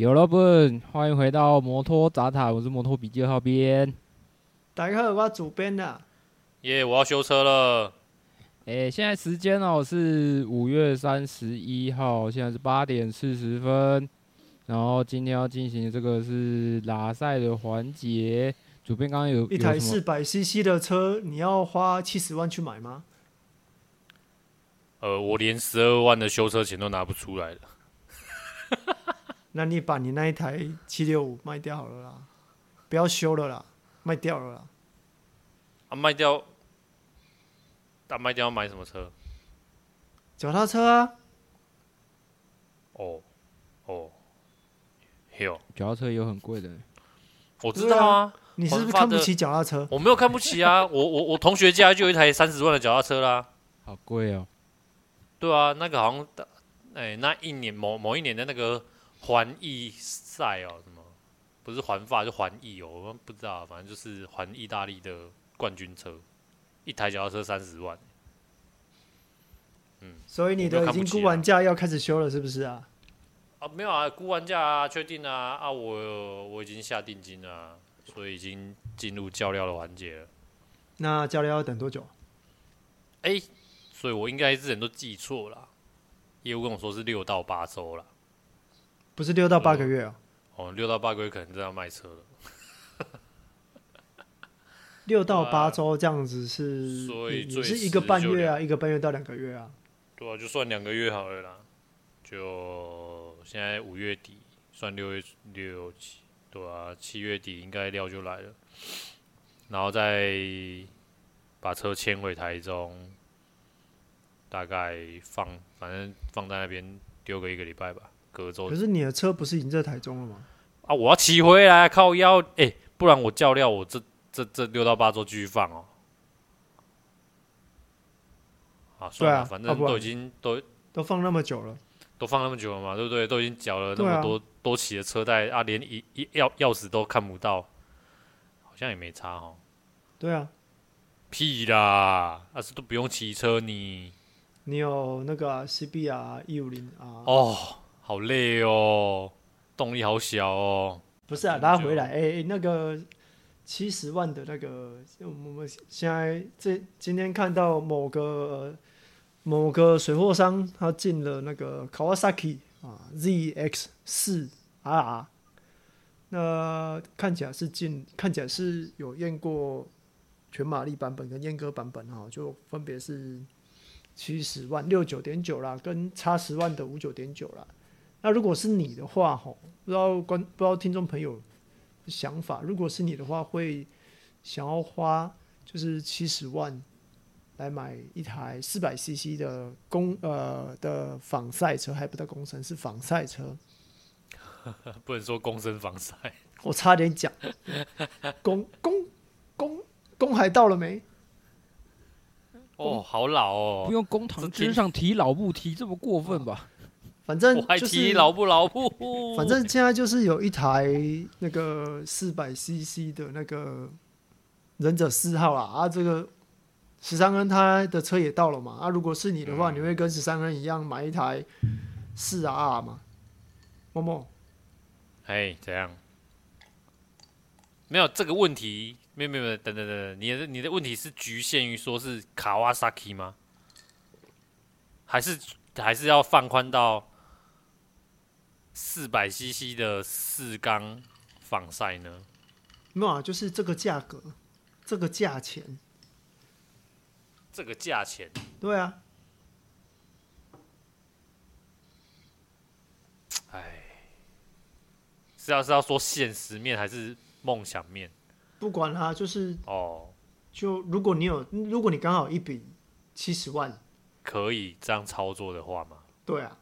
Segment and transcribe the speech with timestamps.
[0.00, 0.28] Hello，
[0.92, 3.92] 欢迎回到摩托杂谈，我是摩托笔记二号编。
[4.72, 6.00] 大家好，我主编呐。
[6.60, 7.92] 耶，我要修车了。
[8.66, 14.08] 哎，现在时间哦是五月三十一号，现在是八点四十分。
[14.66, 18.54] 然后今天要进行这个是拉赛的环节。
[18.84, 23.02] 主编刚刚有一台四百 CC 的车，你要花七十万去买吗？
[25.00, 27.60] 呃，我连十二万的修车钱都拿不出来了。
[29.52, 32.14] 那你把你那一台七六五卖掉好了啦，
[32.88, 33.64] 不要修了啦，
[34.02, 34.64] 卖掉了啦。
[35.88, 36.44] 啊，卖掉？
[38.06, 39.10] 大卖掉要买什么车？
[40.36, 41.14] 脚踏车啊。
[42.92, 43.22] 哦，
[43.86, 44.10] 哦，
[45.38, 45.58] 有。
[45.74, 46.70] 脚踏车有很贵的。
[47.62, 48.32] 我知道啊。
[48.56, 49.88] 你是不是看不起脚踏车？
[49.90, 53.48] 我没有看不起啊， 我我我同学家就有一台三十万的脚踏车啦。
[53.84, 54.46] 好贵哦。
[55.38, 56.26] 对啊，那个好像，
[56.94, 58.84] 哎、欸，那一年某某一年的那个。
[59.20, 61.02] 环意赛哦，什么
[61.62, 66.18] 不是环法就环意哦，我们不知道，反正就是环意大利的冠军车，
[66.84, 67.98] 一台脚踏车三十万。
[70.00, 72.88] 嗯，所以你的已经估完价要开始修了，是不是啊？
[73.58, 80.28] 啊，没有啊，估完价啊，确定啊，啊，我我已经下定金了啊，所以已经进入较料的环节了。
[80.98, 82.06] 那叫料要等多久？
[83.22, 83.42] 哎，
[83.92, 85.68] 所以我应该之前都记错了，
[86.44, 88.06] 业务跟我说是六到八周了。
[89.18, 90.14] 不是六到八个月哦。
[90.54, 92.22] 哦，六到八个月可能就要卖车了。
[95.06, 99.68] 六到八周这样子是，所以也是一个半月啊，一个半月到两个月啊。
[100.14, 101.56] 对啊，就算两个月好了啦。
[102.22, 104.38] 就现在五月底，
[104.72, 105.20] 算六月
[105.52, 106.18] 六七，
[106.48, 108.54] 对啊，七月底应该料就来了。
[109.68, 110.32] 然后再
[111.58, 113.10] 把车迁回台中，
[114.48, 118.07] 大概放，反正放在那边丢个一个礼拜吧。
[118.32, 120.36] 可是你的车不是已经在台中了吗？
[120.86, 124.00] 啊，我要骑回来靠腰，哎、欸，不然我叫料，我这
[124.32, 125.84] 这这六到八周继续放哦。
[128.98, 130.62] 啊，算了，啊、反正都已经都
[130.92, 131.76] 都放那么久了，
[132.16, 133.26] 都放那么久了嘛，对不对？
[133.26, 137.62] 都已经缴了那么多、啊、多期的车贷啊，连一一钥钥匙都看不到，
[138.62, 139.56] 好像也没差哦。
[140.18, 140.48] 对啊，
[141.28, 144.12] 屁啦，那、啊、是都不用骑车你。
[144.64, 147.24] 你有那个 CBR 一五零啊？
[147.26, 147.56] 哦。
[148.08, 149.30] 好累哦，
[149.76, 151.02] 动力好小哦。
[151.26, 152.98] 不是啊，拉回来，哎、欸，那个
[153.66, 158.74] 七十万的那个，我们现在这今天看到某个
[159.42, 164.48] 某个水货商，他进了那个 Kawasaki 啊 ZX 四
[164.84, 165.26] R，
[166.30, 169.86] 那看起来是进，看起来是有验过
[170.50, 173.38] 全马力版本跟阉割版本哈，就分别是
[174.14, 177.66] 七十万六九点九啦，跟差十万的五九点九啦。
[178.20, 181.40] 那如果是你的话，吼，不知道观不知道听众朋友
[182.04, 183.86] 的想法，如果是你的话，会
[184.42, 185.32] 想要花
[185.64, 186.82] 就是七十万
[187.58, 193.56] 来买一台四百 CC 的公呃的仿赛车，还不到公升，是仿赛车，
[195.04, 196.16] 不能说公升仿赛，
[196.62, 197.32] 我差点讲，
[198.42, 198.92] 公公
[199.56, 199.80] 公
[200.18, 201.00] 公海到了没？
[202.76, 206.68] 哦，好老哦，不用公堂之上提老不提这么过分吧？
[207.28, 208.88] 反正就是老不老不，
[209.36, 210.86] 反正现在就是有一台
[211.40, 213.90] 那个四百 CC 的那个
[214.78, 216.26] 忍者四号啦啊，这个
[217.02, 221.44] 十三恩他的车也到了嘛啊，如果是你的话，你会跟十三恩一样买一台
[222.16, 223.00] 四 R 吗？
[223.92, 224.26] 默默，
[225.26, 225.94] 哎，怎样？
[227.88, 233.34] 没有这个问题，没有没有没有，等等等，你的你的问题是局限于说是卡瓦萨基吗？
[235.04, 235.38] 还是
[235.76, 237.06] 还是要放宽到？
[238.80, 241.02] 四百 CC 的四缸
[241.40, 242.22] 防晒呢？
[242.92, 244.22] 没有啊，就是这个价格，
[244.84, 245.80] 这个价钱，
[247.52, 248.30] 这个价钱，
[248.60, 249.02] 对啊。
[253.50, 253.82] 哎，
[255.36, 258.08] 是要是要说现实面还是梦想面？
[258.60, 260.14] 不管它，就是哦，
[260.52, 262.64] 就如果你有，如果你刚好一笔
[263.12, 263.82] 七十万，
[264.22, 265.96] 可以这样操作的话吗？
[266.24, 266.56] 对啊。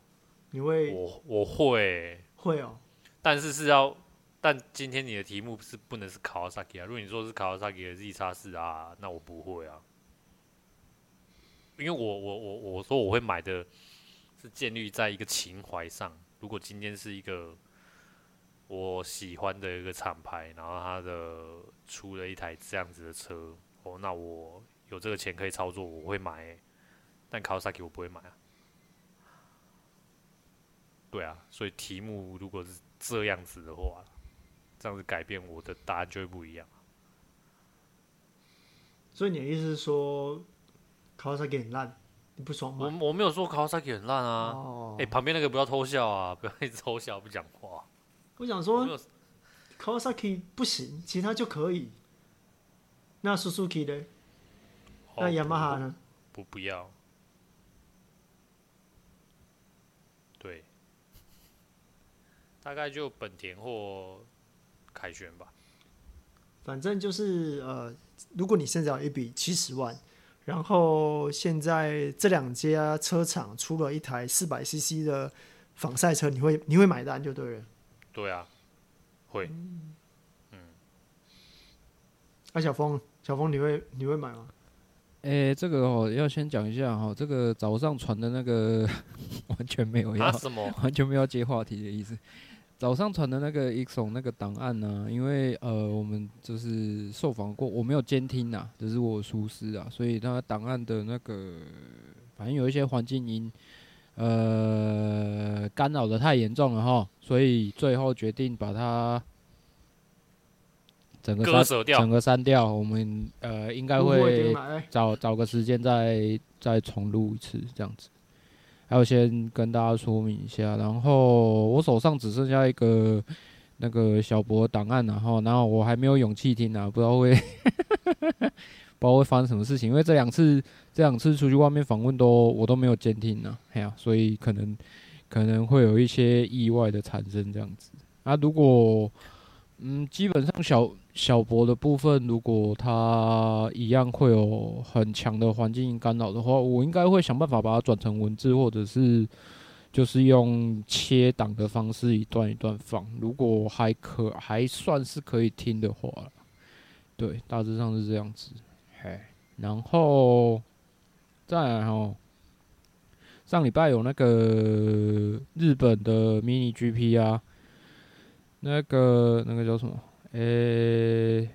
[0.50, 2.78] 你会我我会会哦，
[3.20, 3.94] 但是是要，
[4.40, 6.86] 但今天你的题目是不能是 Kawasaki 啊。
[6.86, 9.82] 如果你说是 Kawasaki 的 Z 叉四啊，那我不会啊，
[11.78, 13.66] 因为我我我我说我会买的
[14.40, 16.16] 是建立在一个情怀上。
[16.40, 17.56] 如果今天是一个
[18.68, 26.58] 我喜欢的一个厂牌，然后它的出了一台这样子的车，哦，那我有这个钱可以操作，我会买欸。
[27.28, 28.36] 但 Kawasaki 我不会买啊。
[31.16, 34.04] 对啊，所以题目如果是这样子的话，
[34.78, 36.66] 这样子改变我的答案就会不一样。
[39.14, 40.44] 所以你的意思是说
[41.18, 41.98] ，Kawasaki 很烂，
[42.34, 42.98] 你不爽吗？
[43.00, 44.50] 我我没有说 Kawasaki 很烂啊。
[44.50, 44.98] 哎、oh.
[44.98, 47.86] 欸，旁边那个不要偷笑啊， 不要一直偷笑不讲话。
[48.36, 48.86] 我想说
[49.78, 51.90] ，Kawasaki 不行，其他就可以。
[53.22, 54.04] 那 Suzuki 呢？
[55.16, 55.94] 那雅马哈呢？
[56.30, 56.90] 不不要。
[60.38, 60.62] 对。
[62.66, 64.18] 大概就本田或
[64.92, 65.52] 凯旋吧。
[66.64, 67.94] 反正就是呃，
[68.36, 69.96] 如果你现在有一笔七十万，
[70.44, 75.30] 然后现在这两家车厂出了一台四百 CC 的
[75.76, 77.64] 仿赛车，你会你会买单就对了。
[78.12, 78.44] 对啊，
[79.28, 79.48] 会。
[80.50, 80.58] 嗯。
[82.52, 84.48] 那、啊、小峰，小峰，你会你会买吗？
[85.22, 88.88] 诶、欸，这个哦，要先讲一下哈，这个早上传的那个
[89.46, 92.18] 完全没有要什么， 完全没有接话题的意思。
[92.78, 95.10] 早上传的那个 Exxon 那个档案呢、啊？
[95.10, 101.54] 因为呃，我们就是受访过，我没有监听呐，只是我疏失啊，所以它档案的那个
[102.36, 103.50] 反正有一些环境音。
[104.16, 109.22] 呃，干扰的太严重了哈，所以最后决定把它
[111.22, 112.72] 整个删掉，整个删掉。
[112.72, 114.54] 我们呃应该会
[114.88, 118.08] 找找个时间再再重录一次这样子。
[118.86, 123.22] 还有先跟大家说明一下，然后我手上只剩下一个
[123.78, 127.36] 那个小博档案，然后然后我还没有勇气听啊，不知道会。
[128.98, 130.58] 不知道会发生什么事情，因为这两次
[130.90, 134.74] 这两次出去外面访问都我都没有监听呢，哎呀，所以可能
[135.28, 137.90] 可能会有一些意外的产生这样子。
[138.22, 139.12] 啊，如果
[139.80, 149.26] 嗯，基本上小小博的部分，如果它一样会有很强的环境干扰的话，我应该会想办法把它转成文字，或者是
[149.90, 153.06] 就是用切档的方式一段一段放。
[153.18, 156.10] 如果还可还算是可以听的话，
[157.16, 158.52] 对，大致上是这样子。
[159.02, 159.18] 嘿
[159.56, 160.60] 然后
[161.46, 162.14] 再来哦，
[163.46, 167.40] 上礼拜有那个日本的 Mini GP 啊，
[168.60, 169.98] 那个那个叫什么？
[170.38, 171.48] 诶，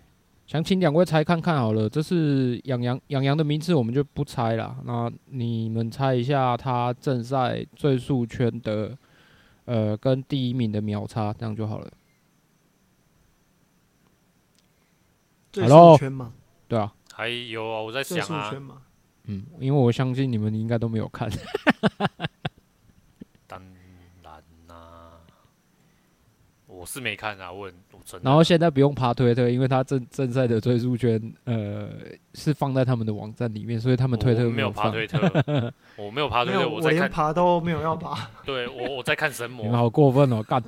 [0.47, 4.75] 想请两位猜看看好了，这是洋洋洋洋的名字，我们就不猜了。
[4.85, 8.97] 那你们猜一下，他正赛最速圈的
[9.65, 11.91] 呃，跟第一名的秒差，这样就好了。
[15.51, 16.33] 最速圈吗？
[16.67, 16.91] 对啊。
[17.13, 18.51] 还有啊，我在想啊，
[19.25, 21.29] 嗯，因为我相信你们应该都没有看。
[23.45, 23.61] 当
[24.23, 25.21] 然啦、啊，
[26.81, 28.19] 我是没看啊，我很我真。
[28.23, 31.87] 然后现在不用爬推特，因为他正正赛的追速圈，呃，
[32.33, 35.19] 是放在他们的网站里面，所以他们推特没有爬推特，
[35.95, 38.27] 我没有爬推特，我，我连爬都没有要爬。
[38.43, 40.59] 对我我在看神魔，你们好过分哦，干，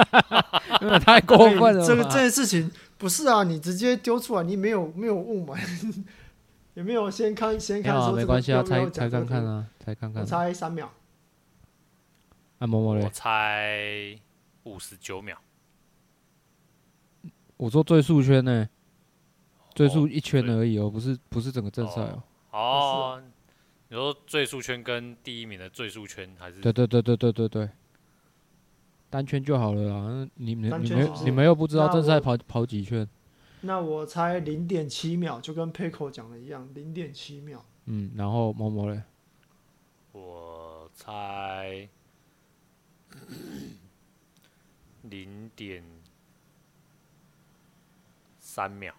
[0.80, 1.86] 因为太过分了。
[1.86, 2.70] 这个这件事情。
[2.98, 5.58] 不是啊，你直接丢出来，你没有没有雾霾，
[6.72, 8.12] 有没有先看先看说？
[8.12, 10.22] 没关系啊，猜猜看看啊，猜看看。
[10.22, 10.90] 我猜三秒。
[12.60, 13.04] 按摩摩嘞？
[13.04, 14.18] 我猜
[14.66, 15.38] 五十九秒。
[17.56, 18.68] 我说最速圈呢，
[19.74, 22.22] 最速一圈而已哦，不是不是整个正赛哦。
[22.50, 23.22] 哦，
[23.88, 26.60] 你说最速圈跟第一名的最速圈还是？
[26.60, 27.70] 对对对对对对对。
[29.08, 33.08] 单圈就好了啦，你们你们你们又不知道正赛跑跑几圈？
[33.60, 37.64] 那我猜零点七秒，就跟 Pecco 讲的一样，零点七秒。
[37.86, 39.02] 嗯，然后某某嘞？
[40.12, 41.88] 我猜
[45.16, 45.82] 零点
[48.38, 48.92] 三秒。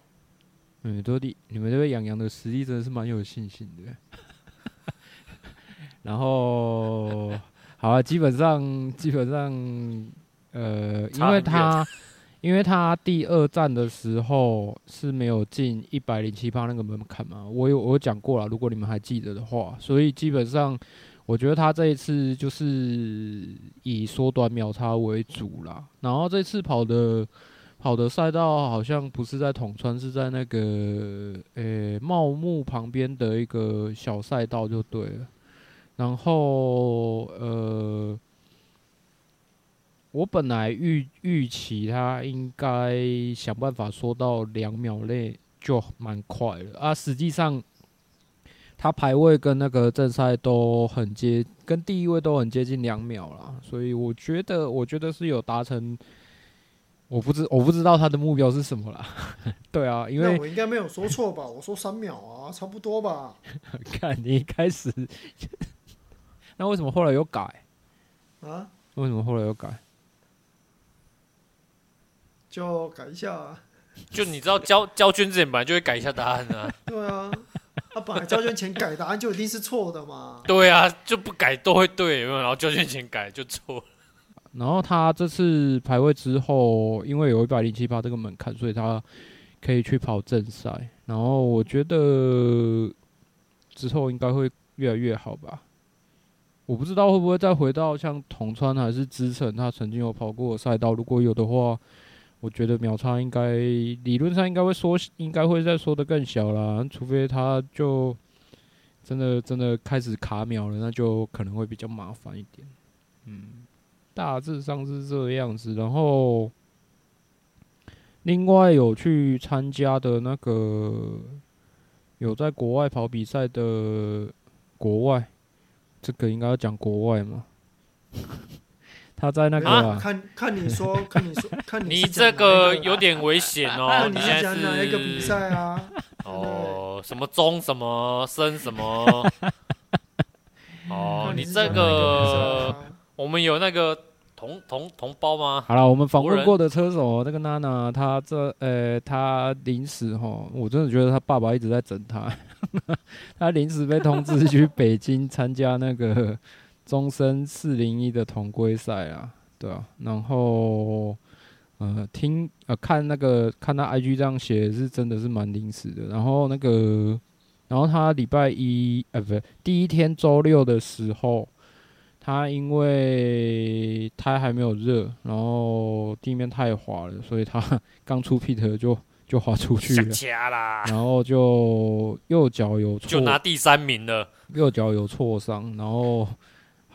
[0.82, 3.96] 嗯，多的，你们这位洋洋的实力真的是蛮有信心的。
[6.02, 7.32] 然后。
[7.80, 9.52] 好啊，基本上基本上，
[10.50, 11.86] 呃，因为他
[12.40, 20.76] 因为他第二站的时候是没有进一百零七趴那个门槛嘛，我有我有讲过了，如果你们还记得的话，所以基本上
[21.28, 25.84] 我觉得他这一次就是以缩短秒差为主啦。
[26.00, 27.28] 然后这次跑的
[27.78, 35.28] 跑的赛道好像不是在统川，是在那个呃茂木旁边的一个小赛道就对了。
[35.96, 38.18] 然后，呃，
[40.12, 42.96] 我本来预预期他应该
[43.34, 47.62] 想办法缩到两秒内就蛮快了啊，实际上
[48.78, 55.98] 他排位跟那个正赛都很接，跟第一位都很接近两秒了，所以我觉得我觉得是有达成。
[57.08, 59.06] 我不知我不知道他的目标是什么啦，
[59.72, 61.42] 对啊，因为我应该没有说错吧？
[61.46, 63.34] 我说三秒啊，差不多吧。
[63.98, 64.92] 看你一开始，
[66.58, 67.64] 那为什么后来又改？
[68.42, 68.68] 啊？
[68.96, 69.78] 为什么后来又改？
[72.50, 73.60] 就改一下啊。
[74.10, 76.70] 就你知道交交卷之前本来就会改一下答案啊。
[76.84, 77.30] 对啊，
[77.98, 80.40] 他本来交卷前改答案就一定是错的嘛。
[80.46, 82.38] 对啊，就不改都会对，有没有？
[82.38, 83.82] 然后交卷前改就错。
[84.52, 89.02] 然后他这次排位之后，因为有一百零七八这个门槛，所以他
[89.60, 90.88] 可以去跑正赛。
[91.06, 92.90] 然后我觉得
[93.74, 95.62] 之后应该会越来越好吧。
[96.66, 100.94] 我不知道会不会再回到像铜川还是资城，他曾经有跑过的赛道。
[100.94, 101.78] 如果有的话，
[102.40, 106.86] 我觉得秒差应该理论上应该会缩，应该会再缩得更小啦。
[106.90, 108.16] 除非他就
[109.02, 112.66] 真的真的开始卡秒了，那就可能会比较麻烦一点。
[113.24, 113.64] 嗯。
[114.14, 116.50] 大致上是这样子，然后
[118.24, 121.20] 另外有去参加的那个
[122.18, 124.28] 有在国外跑比赛的
[124.76, 125.28] 国外，
[126.02, 127.44] 这个应该要讲国外嘛？
[129.20, 133.86] 他在那个、啊啊、看 看你说，看你说，看你，你这个有点危险哦。
[133.90, 135.80] 啊、你是讲哪一 个比赛啊？
[136.24, 139.30] 哦，什么中什么升什么？
[140.88, 142.74] 哦，你这个
[143.16, 143.98] 我们有那个。
[144.40, 145.64] 同同同胞吗？
[145.66, 152.32] 好了，我们访问过的车手那个娜娜，她这呃，她临时哈，我真的觉得她爸爸一直在整她。
[153.36, 156.38] 她临时被通知去北京参加那个
[156.88, 161.14] 终身四零一的同归赛啊，对啊，然后
[161.76, 166.06] 呃，听呃看那个看他 IG 这样写是真的是蛮临时的。
[166.06, 167.20] 然后那个，
[167.68, 171.46] 然后他礼拜一呃，不对，第一天周六的时候。
[172.20, 180.14] 他因为胎还没有热，然后地面太滑了，所以他刚出 pit 就就滑出去了，
[180.88, 186.28] 然后就右脚有挫，就拿第三名了，右脚有挫伤，然后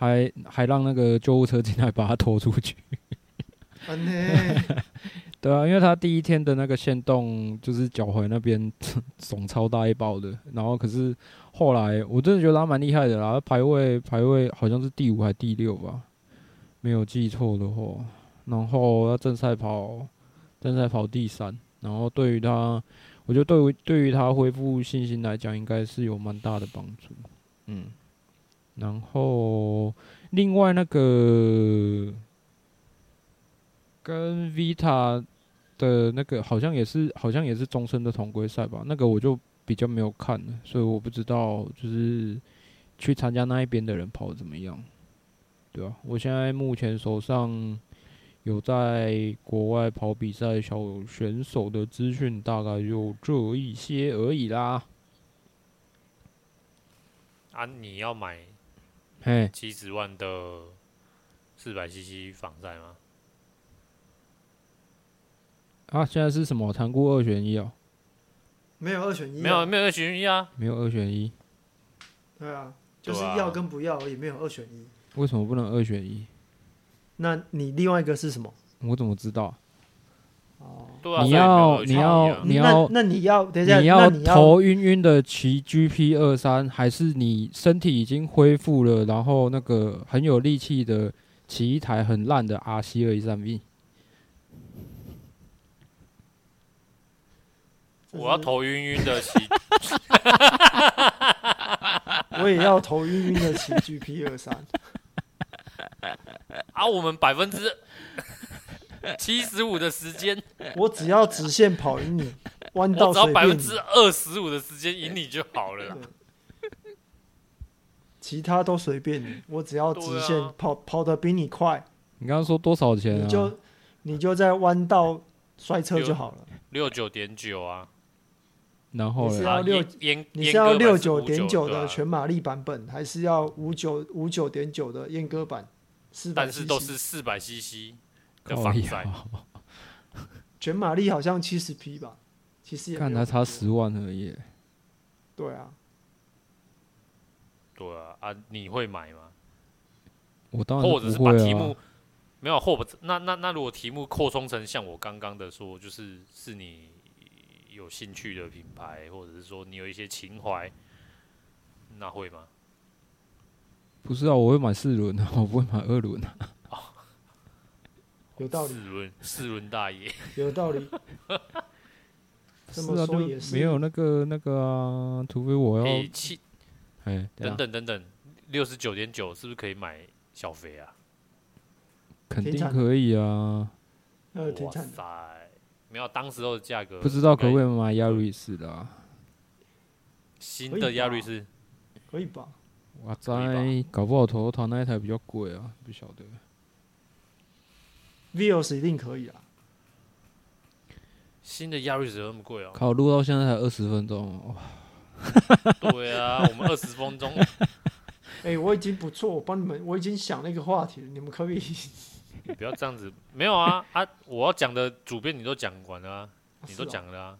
[0.03, 2.75] 还还让那个救护车进来把他拖出去。
[5.41, 8.71] 对啊，因为他第一天的那个线动就是脚踝那边
[9.17, 11.15] 肿超大一包的，然后可是。
[11.55, 16.01] 后来我真的觉得他蛮厉害的啦，排位排位好像是第五还是第六吧，
[16.81, 18.03] 没有记错的话。
[18.45, 20.03] 然后他正赛跑
[20.59, 22.81] 正赛跑第三，然后对于他，
[23.27, 27.13] 我觉得对于对于他恢复信心来讲，应该是有蛮大的帮助。
[27.67, 27.85] 嗯，
[28.75, 29.93] 然后
[30.31, 32.13] 另外那个
[34.01, 35.23] 跟 Vita
[35.77, 39.39] 的那个好像也是好像也是终身的同归赛吧，那个我就。
[39.65, 42.37] 比较没有看，所以我不知道，就是
[42.97, 44.77] 去参加那一边的人跑的怎么样，
[45.71, 47.79] 对啊，我现在目前手上
[48.43, 54.83] 有在国外跑比赛小选手的资讯，大概就这一些而已啦。
[57.53, 58.39] 啊，你要买
[59.23, 60.63] 嘿七十万的
[61.55, 62.97] 四百 CC 仿赛吗？
[65.87, 66.73] 啊，现在是什么？
[66.73, 67.71] 残酷二选一哦。
[68.79, 71.31] 没有二选一，没有没有二选一啊，没有二选一，
[72.37, 74.85] 对啊，就是要跟不要而已，没有二选一。
[75.15, 76.27] 为什么不能二选一？
[77.15, 78.53] 那你另外一个是什么？
[78.79, 79.55] 我怎么知道？
[81.03, 91.11] 哦，你要你要你要，那你要等一下，你要头晕晕的骑 GP 二三，还是你身体已经恢复了，然后那个很有力气的
[91.47, 93.59] 骑一台很烂的 RC 二一三 V？
[98.11, 99.31] 我要头晕晕的骑，
[102.41, 104.55] 我也要头晕晕的骑 GP 二三。
[106.73, 107.57] 啊，我们百分之
[109.19, 110.41] 七十五的时间，
[110.75, 112.33] 我只要直线跑赢你，
[112.73, 115.97] 弯道我只要百分之二十五的时间赢你就好了。
[118.21, 121.85] 其他都随便你，我只要直线跑、啊、跑得比你快。
[122.19, 123.23] 你刚刚说多少钱啊？
[123.23, 123.59] 你就
[124.03, 125.21] 你就在弯道
[125.57, 126.37] 摔车就好了。
[126.69, 127.89] 六九点九啊。
[128.93, 129.83] 然后你是要六，
[130.33, 135.67] 你是要六九点九的全马力版本，还是要五九五九点九的阉割版？
[136.35, 137.95] 但是都是四百 CC
[138.45, 139.05] 的仿赛。
[140.59, 142.17] 全 马力好像七十匹吧，
[142.61, 144.35] 其实也看还差十万而已。
[145.35, 145.73] 对啊，
[147.75, 149.31] 对啊，啊，你会买吗？
[150.51, 150.93] 我当然啊。
[150.93, 151.75] 或者是把题目
[152.39, 156.89] 没有或不那那那如果题目扩充成像我刚刚的说，就是是你
[157.71, 160.71] 有兴趣的品牌，或者是说你有一些情怀，
[161.97, 162.43] 那会吗？
[164.03, 166.29] 不是啊，我会买四轮啊，我不会买二轮的。
[168.37, 170.89] 有道理，四轮四轮大爷，有道理。
[172.71, 175.85] 这 是啊，么说也是，没有那个那个啊，除非我要
[177.03, 178.03] 哎等等等等，
[178.47, 180.95] 六十九点九是不是可以买小肥啊？
[182.27, 183.71] 肯定可以啊。
[184.33, 184.71] 哇。
[184.71, 185.49] 塞，
[185.89, 188.89] 没有当时候的价格，不知道可不可以买亚瑞士的啊？
[190.39, 191.45] 新的亚瑞士
[192.09, 192.47] 可以吧？
[193.03, 196.23] 哇塞，搞不好头头那一台比较贵啊，不晓得。
[198.35, 199.41] Vios 一定可以啊。
[201.41, 202.71] 新的亚瑞士有那么贵哦？
[202.73, 204.55] 考，录到现在才二十分钟，哇！
[205.79, 207.31] 对啊，我们二十分钟。
[208.43, 211.61] 哎，我已经不错，我帮你们，我已经想了一个话题了，你们可以。
[212.45, 214.05] 你不要这样子，没有啊啊！
[214.25, 216.29] 我要讲的主编你都讲完了啊，
[216.67, 217.37] 你都讲了啊。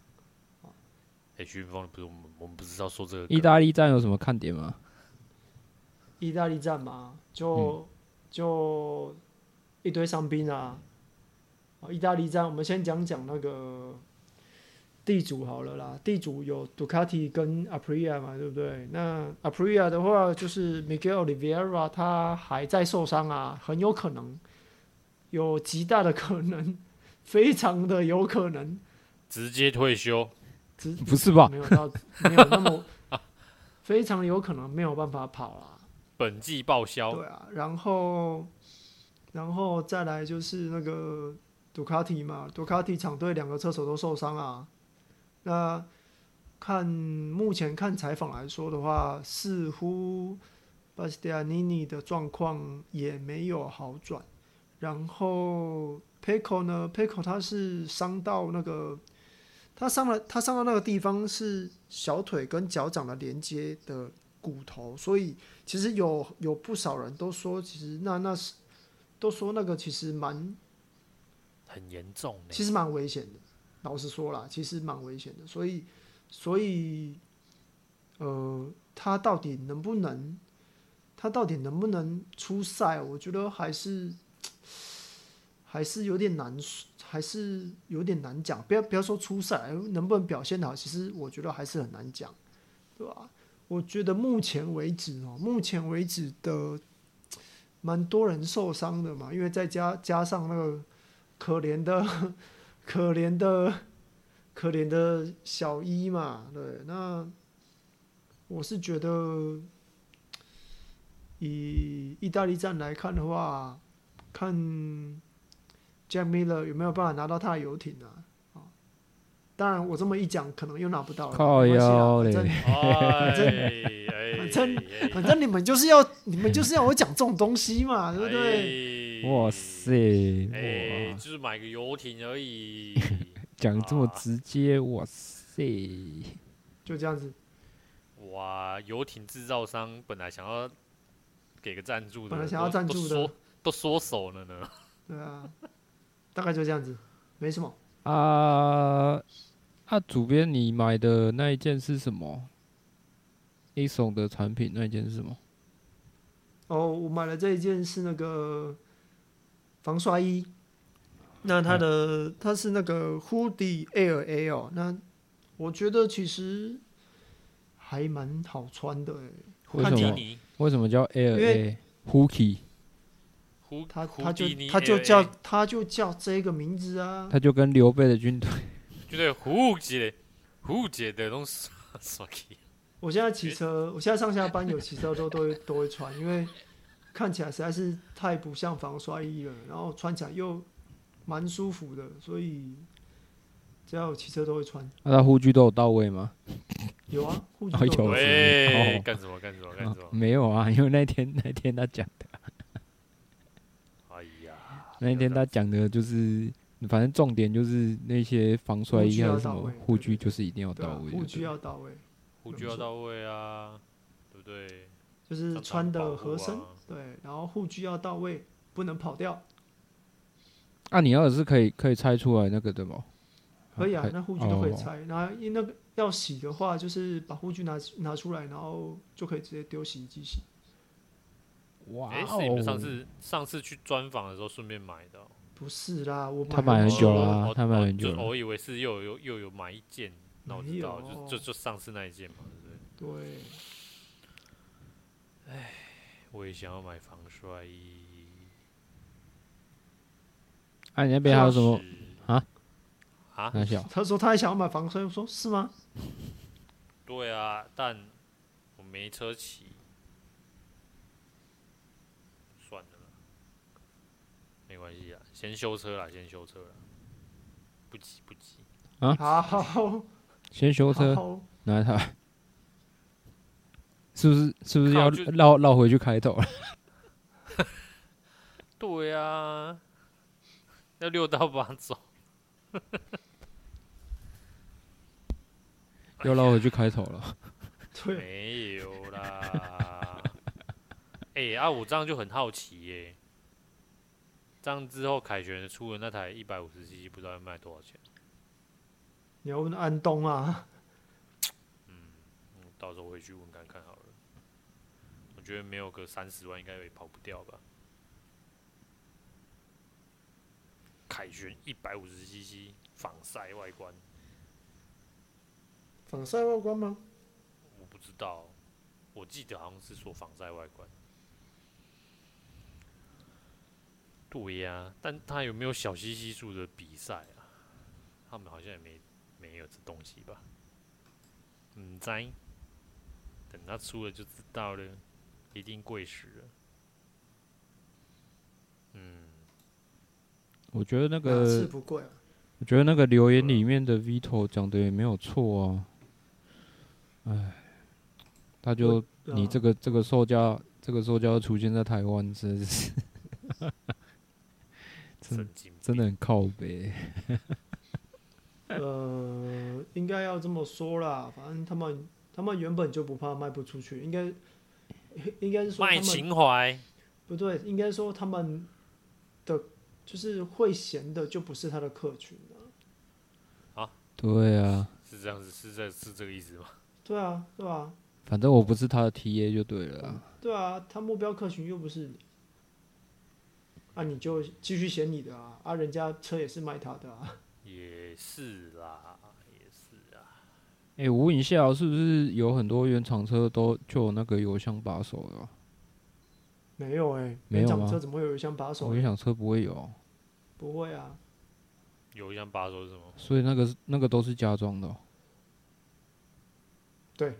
[1.36, 3.26] 哎，徐云峰不是我们，我们不知道说这个。
[3.26, 4.74] 意大利站有什么看点吗？
[6.20, 7.86] 意大利站嘛，就
[8.30, 9.14] 就
[9.82, 10.78] 一堆伤兵啊。
[11.90, 13.98] 意大利站，我们先讲讲那个
[15.04, 15.98] 地主好了啦。
[16.02, 18.88] 地主有杜卡迪跟 Aprilia 嘛，对不对？
[18.90, 24.38] 那 Aprilia 的话，就是 Miguel Oliveira 他还在受伤啊，很有可能，
[25.30, 26.78] 有极大的可能，
[27.22, 28.78] 非常的有可能
[29.28, 30.30] 直接退休。
[31.06, 31.48] 不是吧？
[31.50, 31.90] 没有到，
[32.28, 32.84] 没有那么，
[33.82, 35.86] 非常有可能没有办法跑啦。
[36.16, 37.12] 本季报销。
[37.12, 38.46] 对啊，然后，
[39.32, 41.34] 然后再来就是那个。
[41.74, 44.68] 杜卡迪嘛，杜卡迪厂队两个车手都受伤啊。
[45.42, 45.84] 那
[46.60, 50.38] 看目前看采访来说的话，似乎
[50.94, 54.24] 巴斯蒂亚尼尼的状况也没有好转。
[54.78, 58.96] 然后佩科呢，佩科他是伤到那个，
[59.74, 64.08] 他伤了，他伤到那个地方是小腿跟脚掌的连接的
[64.40, 68.54] 骨头，所以其实有有不少人都说，其实那那是
[69.18, 70.56] 都说那个其实蛮。
[71.74, 73.40] 很严重，其实蛮危险的。
[73.82, 75.44] 老实说啦，其实蛮危险的。
[75.44, 75.84] 所以，
[76.30, 77.18] 所以，
[78.18, 80.38] 呃，他到底能不能，
[81.16, 83.02] 他到底能不能出赛？
[83.02, 84.14] 我觉得还是
[85.66, 86.56] 还是有点难，
[87.02, 88.62] 还是有点难讲。
[88.62, 90.76] 不要不要说出赛，能不能表现好？
[90.76, 92.32] 其实我觉得还是很难讲，
[92.96, 93.28] 对吧？
[93.66, 96.78] 我觉得目前为止哦，目前为止的
[97.80, 100.80] 蛮多人受伤的嘛，因为再加加上那个。
[101.38, 102.06] 可怜的，
[102.86, 103.72] 可怜的，
[104.54, 107.26] 可怜的小一嘛，对，那
[108.48, 109.60] 我是觉得，
[111.38, 113.78] 以意大利站来看的话，
[114.32, 114.54] 看
[116.08, 118.24] Jack Miller 有没有办法拿到他的游艇啊？
[119.56, 121.36] 当然我这么一讲，可能又拿不到了。
[121.36, 122.32] 靠腰嘞！
[122.32, 123.46] 反正
[124.36, 124.76] 反正
[125.12, 129.03] 反正你们就是要你们就是要我讲这种东西嘛，对不对？
[129.26, 130.48] 哇塞！
[130.52, 132.94] 哎，就是买个游艇而已，
[133.56, 136.22] 讲这么直接，哇塞！
[136.84, 137.32] 就这样子。
[138.30, 140.68] 哇，游艇制造商本来想要
[141.62, 143.30] 给个赞助的，本来想要赞助的，
[143.62, 144.68] 都缩手了呢。
[145.08, 145.48] 对啊，
[146.32, 146.96] 大概就这样子，
[147.38, 147.74] 没什么。
[148.02, 149.22] 啊，
[149.86, 152.48] 啊，主编，你买的那一件是什么
[153.74, 155.36] ？Aesop 的产品那一件是什么？
[156.68, 158.74] 哦，我买的这一件是那个
[159.84, 160.46] 防摔衣，
[161.42, 164.96] 那它的、嗯、它是那个 Hoodie Air L，那
[165.58, 166.80] 我觉得其实
[167.76, 169.30] 还蛮好穿的诶。
[169.72, 170.38] 为什么？
[170.56, 172.56] 为什么叫 Air A？Hoodie？
[173.88, 178.48] 他他就他就叫他就叫这个名字啊，他就跟刘备的军队，
[179.08, 180.14] 就对胡姐
[180.62, 181.68] 胡姐的东西。
[183.00, 186.48] 我现在骑车，我现在上下班有骑车都都会都会穿，因为
[187.14, 190.60] 看起来实在是太不像防摔衣了，然后穿起来又
[191.24, 192.74] 蛮舒服的，所以
[193.86, 194.86] 只要有骑车都会穿。
[195.04, 196.32] 那他护具都有到位吗？
[197.06, 198.10] 有啊，护具都有。
[198.10, 200.08] 哎，干什么干什么干什么？
[200.10, 202.26] 没有啊，因为那天那天他讲的。
[204.08, 204.52] 哎呀
[204.98, 206.52] 那天他讲的就是，
[206.88, 211.10] 反正重点就是那些防摔衣还是什么护具，就是一定要到位。
[211.12, 211.92] 护具要到位，
[212.42, 213.78] 护具要到位啊，
[214.32, 214.88] 对不对？
[215.28, 219.42] 就是穿的合身，对，然后护具要到位，不能跑掉。
[220.90, 223.04] 啊，你要是可以可以拆出来那个对吗？
[223.74, 225.00] 可以啊，那护具都可以拆。
[225.08, 230.42] 然后因那个要洗的话，就是把护具拿拿出来，然后就可以直接丢洗衣机洗。
[231.88, 232.78] 哇哎、是你们上哦！
[232.78, 240.12] 次上次去专访的时候顺便买的哦、不是啦，我他买很久啦他买很久我以为是又有又有买一件，
[240.44, 242.36] 那我知道，就就就上次那一件嘛，
[242.96, 243.22] 对不对？
[245.46, 245.52] 对，
[246.34, 248.48] 我也想要买防摔衣。
[250.94, 251.78] 哎、啊，你那边还有什么？
[251.78, 252.44] 是啊？
[253.36, 253.50] 啊？
[253.54, 255.70] 那小他说他还想要买防摔，我说是吗？
[257.06, 258.08] 对啊，但
[258.76, 259.76] 我没车骑，
[262.58, 263.80] 算了啦，
[264.66, 266.74] 没关系啊，先修车啦，先修车啦，
[267.88, 268.64] 不急不急。
[268.98, 270.02] 啊好
[270.50, 272.16] 先修车好，哪一台？
[274.14, 276.44] 是不是是不是要靠就绕绕回去开头了？
[278.78, 279.78] 对啊，
[280.98, 281.98] 要六到八走。
[286.24, 287.36] 要绕回去开头了。
[288.04, 290.22] 对，没有啦。
[291.34, 293.16] 哎、啊，我这样就很好奇耶、
[294.62, 297.98] 这样之后凯旋出的那台一百五十 cc 不知道要卖多少钱？
[299.42, 300.73] 你要问安东啊，嗯，
[302.84, 304.02] 到时候回去问看看好了。
[305.36, 307.58] 我觉得没有个三十万应该也跑不掉吧。
[311.08, 313.94] 凯旋一百五十 cc 防晒外观，
[316.04, 316.98] 防晒外观吗？
[317.78, 318.46] 我不知道，
[319.14, 320.86] 我记得好像是说防晒外观。
[324.28, 327.48] 对呀、但他有没有小 cc 数的比赛啊？
[328.28, 329.00] 他们好像也没
[329.38, 330.42] 没有这东西吧？
[331.76, 332.30] 嗯，在
[333.54, 334.82] 等他出了就知道了，
[335.52, 336.44] 一定贵死了。
[338.94, 339.28] 嗯，
[340.72, 342.08] 我觉得那个，不贵啊？
[342.58, 345.86] 我觉得那个留言里面的 Vito 讲的也没有错啊。
[347.26, 347.52] 哎，
[348.60, 352.92] 他就你这个个这个售价，这个售价出现在台湾，真是
[355.20, 355.48] 真
[355.80, 356.92] 真的很靠北。
[358.66, 364.32] 呃，应该要这么说啦，反正他们他们原本就不怕卖不出去，应该
[365.38, 366.78] 应该是说卖情怀。
[367.26, 368.66] 不对，应该说他们
[369.46, 369.58] 的
[370.04, 373.90] 就是会嫌的就不是他的客群了。
[374.16, 376.66] 对啊，是这样子，是这是这个意思吗？
[377.02, 377.92] 对啊，对啊，
[378.24, 380.22] 反正我不是他的 TA 就对了啊。
[380.40, 382.16] 对啊，他目标客群又不是你，
[383.94, 387.36] 啊，你就继续嫌你的啊，啊，人家车也是卖他的啊。
[387.64, 389.18] 也是啦。
[390.96, 395.48] 哎、我问一下哦，是不是有很多原厂车都就有那个油箱把手的啊？
[396.76, 398.94] 没有哎、没有吗原厂车怎么会有一箱把手我？
[398.94, 399.90] 原厂车不会有，
[400.56, 401.16] 不会啊，
[402.12, 403.12] 有一箱把手是什么？
[403.16, 404.96] 所以那个是那个都是加装的哦。
[407.16, 407.38] 对，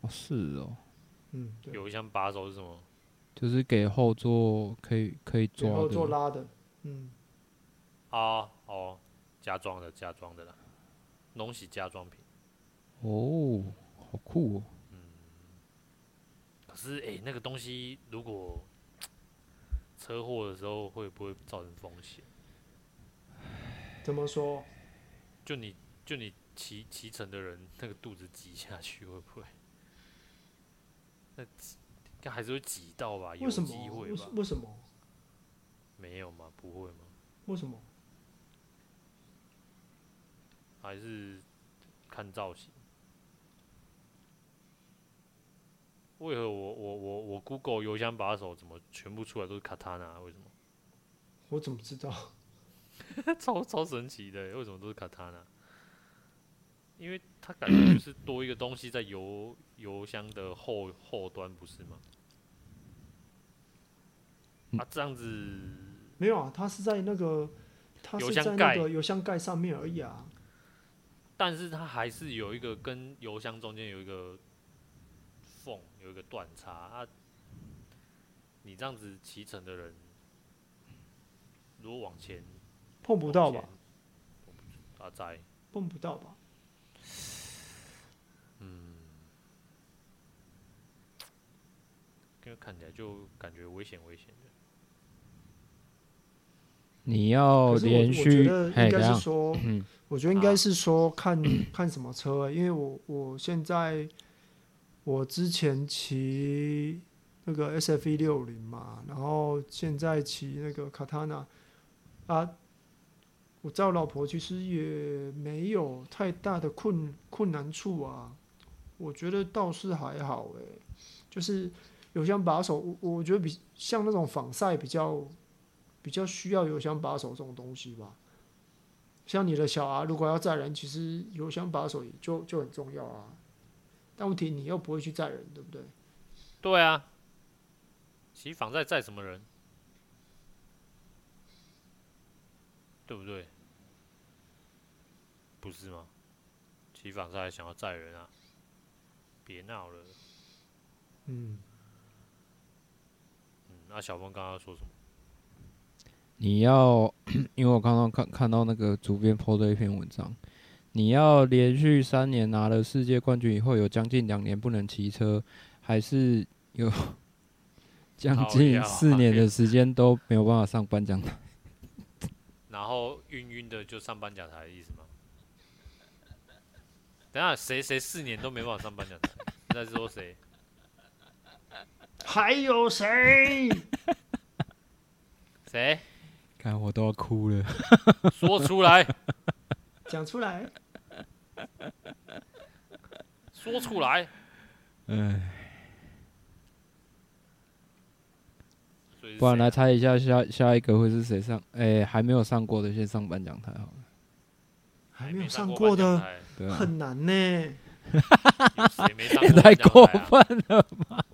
[0.00, 0.76] 哦，是哦，
[1.32, 2.78] 嗯，对，有一箱把手是什么？
[3.34, 6.10] 就是给后座可以可以抓然后做的。
[6.12, 6.46] 拉的，
[6.82, 7.10] 嗯，
[8.10, 8.98] 啊哦，
[9.40, 10.54] 加装的加装的啦，
[11.34, 12.21] 东西加装品。
[13.02, 13.62] 哦，
[13.96, 14.62] 好酷哦。
[16.66, 18.64] 可是哎、欸那个东西如果
[19.98, 22.24] 车祸的时候会不会造成风险？
[24.02, 24.64] 怎么说？
[25.44, 29.46] 就你就你骑骑乘的人那个肚子挤下去会不会？
[31.36, 33.34] 那挤应该还是会挤到吧？
[33.36, 33.66] 有什么？
[33.66, 34.28] 机会吧？
[34.34, 34.78] 为什么？
[35.96, 36.52] 没有吗？
[36.56, 37.04] 不会吗？
[37.46, 37.80] 为什么？
[40.80, 41.40] 还是
[42.08, 42.70] 看造型？
[46.22, 50.20] 为何我我我我 Google 邮箱把手怎么全部出来都是 Katana？
[50.22, 50.44] 为什么？
[51.48, 52.32] 我怎么知道？
[53.38, 55.42] 超超神奇的欸，为什么都是 Katana？
[56.98, 61.98] 因为它感觉就是多一个东西在油油箱的后后端，不是吗？
[64.78, 65.24] 啊，这样子
[66.18, 67.50] 没有啊，它是在那个，
[68.02, 70.26] 它是在油箱盖那个油箱盖上面而已啊。
[71.36, 74.38] 但是它还是有一个跟油箱中间有一个缝，
[76.02, 77.06] 有一个断差啊。
[78.62, 79.94] 你这样子骑乘的人，
[81.80, 82.44] 如果往前
[83.02, 83.68] 碰不到吧？？
[84.98, 85.40] 阿仔，
[85.72, 86.36] 碰不到吧？
[88.60, 88.94] 嗯，
[92.44, 94.50] 因为看起来就感觉危险危险的。
[97.02, 99.20] 你要连续应该是？
[99.20, 104.08] 说，嗯，我觉得应该是说看看什么车、欸，因为我我现在
[105.04, 107.00] 我之前骑
[107.44, 111.44] 那个 S F E 六零嘛，然后现在骑那个 Katana
[112.26, 112.48] 啊，
[113.62, 118.32] 我载老婆其实也没有太大的困困难处啊，
[118.96, 120.80] 我觉得倒是还好诶、
[121.28, 121.68] 就是
[122.12, 125.26] 油箱把手，我我觉得比像那种仿赛比较
[126.00, 128.14] 比较需要油箱把手这种东西吧。
[129.26, 133.24] 像你的小 R 如果要载人，其实油箱把手就就很重要啊。
[134.16, 135.82] 但问题你又不会去载人，对不对？
[136.60, 137.08] 对啊，
[138.32, 139.42] 骑仿赛载什么人？
[143.06, 143.46] 对不对？
[145.60, 146.06] 不是吗？
[146.94, 148.28] 骑仿赛还想要载人啊？
[149.44, 150.04] 别闹了。
[151.26, 151.58] 嗯。
[153.68, 154.88] 嗯，那小峰刚刚说什么？
[156.36, 157.12] 你要，
[157.54, 160.34] 因为我刚刚看看到那个主编 po 的一篇文章，
[160.92, 165.42] 你要连续三年拿了世界冠军以后，有将近两年不能骑车，
[165.80, 166.92] 还是有
[168.16, 171.36] 将近四年的时间都没有办法上颁奖台？
[172.68, 175.04] 然后晕晕的就上颁奖台的意思吗？
[177.32, 179.30] 等下谁谁四年都没办法上颁奖台？
[179.70, 180.36] 你在说谁？
[182.24, 183.70] 还有谁？
[185.70, 185.98] 谁？
[186.58, 187.64] 看我都要哭了。
[188.30, 189.06] 说出来。
[190.06, 190.70] 讲出来。
[193.52, 194.28] 说出来。
[195.06, 195.40] 哎。
[199.38, 201.56] 不然来猜一下下下一个会是谁上？
[201.72, 203.92] 哎、欸，还没有上过的先上颁奖台好了。
[205.10, 206.20] 还没有上过的，
[206.68, 207.32] 很难呢。
[207.32, 209.62] 谁没上过？
[209.62, 211.24] 太过分了吧？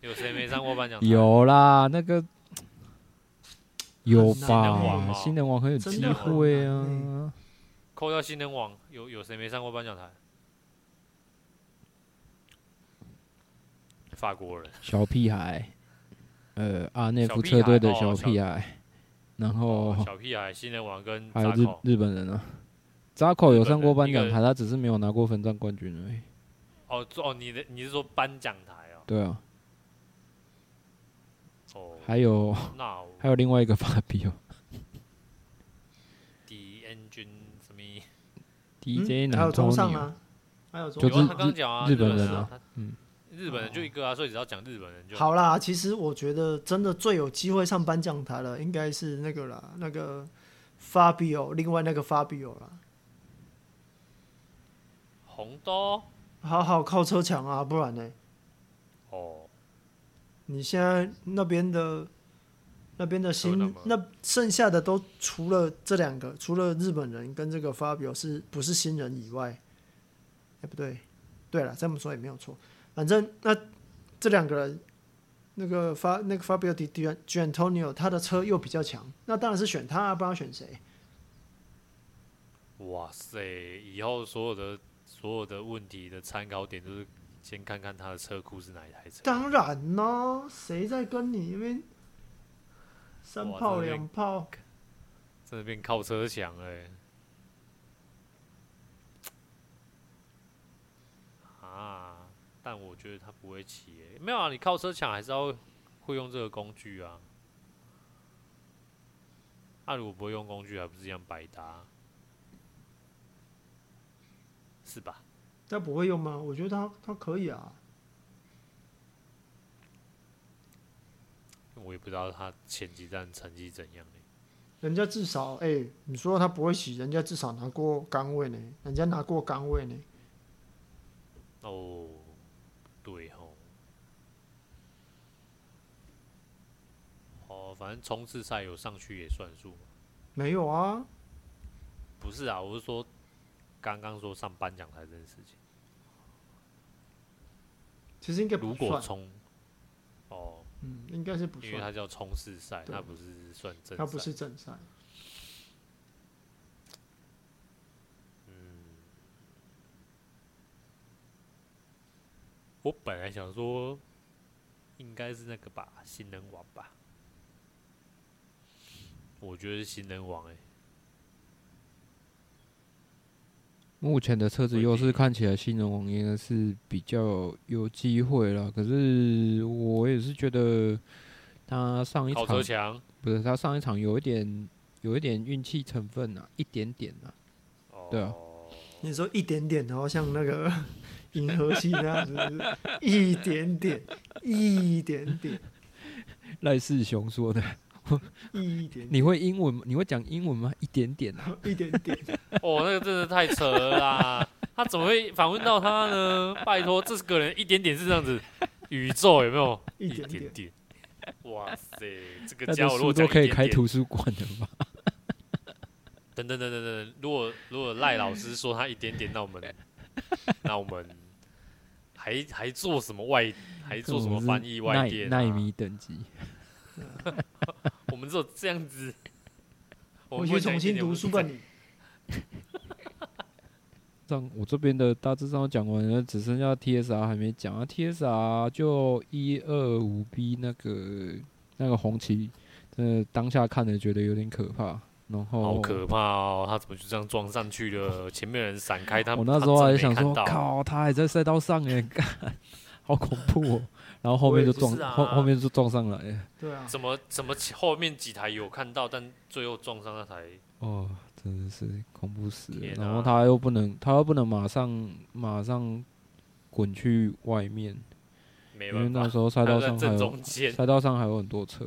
[0.00, 1.06] 有谁没上过颁奖台？
[1.06, 2.24] 有啦，那个
[4.04, 5.12] 有吧？
[5.12, 7.32] 新人王很有机会啊。
[8.04, 10.10] 扣掉新人王，有有谁没上过颁奖台？
[14.10, 15.70] 法国人，小屁孩。
[16.52, 18.62] 呃，阿内夫车队的小屁孩，哦、
[19.36, 22.44] 然后、哦、小屁孩新人王跟还有日日本人啊，
[23.14, 26.20] 扎口有上过颁奖台，他只是没有拿过分站冠军而已。
[26.88, 29.00] 哦哦，你的你是说颁奖台啊？
[29.06, 29.40] 对啊。
[31.72, 31.96] 哦。
[32.04, 32.52] 还有
[33.18, 34.32] 还有另外一个法比哦。
[36.46, 37.82] D engine 什么
[38.84, 40.14] ？DJ 还有中上啊？
[40.70, 41.26] 还有中上。
[41.26, 42.92] 他刚讲啊，日本人啊，嗯。
[43.36, 45.58] 日本人就一个啊，所以只要讲日本人就好啦。
[45.58, 50.24] 其实我觉得真的最有机会上颁奖台的，应该是那个啦，那个
[50.80, 52.70] Fabio，另外那个 Fabio 啦。
[55.26, 56.10] 红刀，
[56.42, 58.08] 好好靠车墙啊，不然呢？
[59.10, 59.48] 哦，
[60.46, 62.06] 你现在那边的
[62.96, 69.60] 那边的新，那剩下的都除了这两个，除了日本人跟这个 Fabio 是不是新人以外，
[70.60, 70.98] 哎不对，
[71.50, 72.56] 对了，这么说也没有错。
[72.94, 73.56] 反正那
[74.20, 74.80] 这两个人，
[75.56, 76.88] 那个发那个 Fabio Di
[77.26, 80.78] Giannantonio 他的车又比较强，那当然是选他啊，不知道选谁。
[82.78, 83.80] 哇塞！
[83.82, 87.06] 以后所有的所有的问题的参考点都是
[87.40, 89.22] 先看看他的车库是哪一台车。
[89.22, 91.80] 当然呢，谁在跟你因为
[93.24, 94.46] 三炮两炮，
[95.44, 96.90] 这边靠车强哎、欸。
[102.62, 105.54] 但我觉得他不会骑、欸，没有啊，你靠车抢还是要
[106.00, 107.20] 会用这个工具啊。
[109.84, 111.84] 他、啊、如果不会用工具，还不是一样白搭，
[114.86, 115.22] 是吧？
[115.68, 116.38] 他不会用吗？
[116.38, 117.70] 我觉得他他可以啊。
[121.74, 124.24] 我也不知道他前几站成绩怎样呢、欸。
[124.80, 129.94] 人家至少，哎、欸，你说他不会洗，人家至少拿过杆位呢，人家拿过杆位呢。
[131.62, 132.08] 哦。
[133.02, 133.54] 对吼，
[137.48, 139.76] 哦，反正冲刺赛有上去也算数。
[140.32, 141.04] 没有啊？
[142.18, 143.06] 不是啊，我是说，
[143.78, 145.58] 刚刚说上颁奖台这件事情。
[148.22, 148.56] 其实应该。
[148.56, 149.30] 如果冲，
[150.30, 154.04] 哦，嗯，应该是不算，因为它叫冲刺赛，它不是算正赛。
[154.04, 154.72] 它不是正赛。
[162.82, 163.98] 我本来想说，
[164.98, 166.92] 应该是那个吧，新人王吧。
[169.40, 170.56] 我觉得是新人王哎。
[174.04, 178.70] 目前的车子优势看起来，新人王应该是比较有机会了。
[178.70, 180.98] 可是我也是觉得，
[181.66, 184.68] 他上一场不是他上一场有一点
[185.00, 187.32] 有一点运气成分啊，一点点啊。
[188.10, 188.30] 对啊。
[189.00, 190.70] 你说一点点，然后像那个。
[191.34, 192.32] 银河系那样子，
[193.00, 194.00] 一点点，
[194.44, 195.58] 一点点。
[196.60, 197.60] 赖世雄说的，
[198.52, 199.08] 一点点。
[199.10, 199.80] 你会英文？
[199.84, 200.72] 你会讲英文吗？
[200.80, 202.18] 一点点啊， 一点点。
[202.62, 204.48] 哦，那个真的太扯了啦！
[204.76, 206.54] 他怎么会访问到他呢？
[206.64, 208.40] 拜托，这个人一点点是这样子。
[208.90, 210.72] 宇宙有没有一点点点点？
[211.44, 211.98] 哇塞，
[212.46, 213.86] 这个那家伙如果书都可以开图。
[213.86, 214.68] 书馆的吧？
[216.34, 219.74] 等等等等等，如果如果赖老师说他一点点，那我们
[220.62, 221.06] 那我们
[222.16, 223.52] 还还做什么外，
[223.84, 225.40] 还做什么翻译外电、啊？
[225.40, 226.18] 奈米等级，
[228.12, 229.14] 我们只有这样子。
[230.28, 231.58] 我去重新读书吧你。
[234.26, 237.84] 这样我这边的大致上讲完了，只剩下 TSR 还没讲啊。
[237.84, 241.34] TSR 就一二五 B 那个
[241.76, 242.50] 那个红旗，
[242.96, 244.98] 呃，当下看的觉得有点可怕。
[245.26, 246.66] 然后好可怕哦！
[246.68, 248.30] 他怎么就这样撞上去了？
[248.30, 252.06] 前面人闪开他，我那时候还想说，靠，他还在赛道上哎，
[253.02, 253.82] 好恐怖哦！
[254.24, 256.18] 然后后面就撞，啊、后后面就撞上来。
[256.58, 260.42] 对啊，怎么怎么后面几台有看到，但最后撞上那台，
[260.78, 261.10] 哦，
[261.42, 262.88] 真的是恐怖死了。
[262.92, 266.02] 啊、然后他又不能，他又不能马上马上
[266.70, 267.94] 滚去外面，
[268.78, 270.36] 没因为那时候赛道上还有
[270.72, 271.86] 赛道上还有很多车。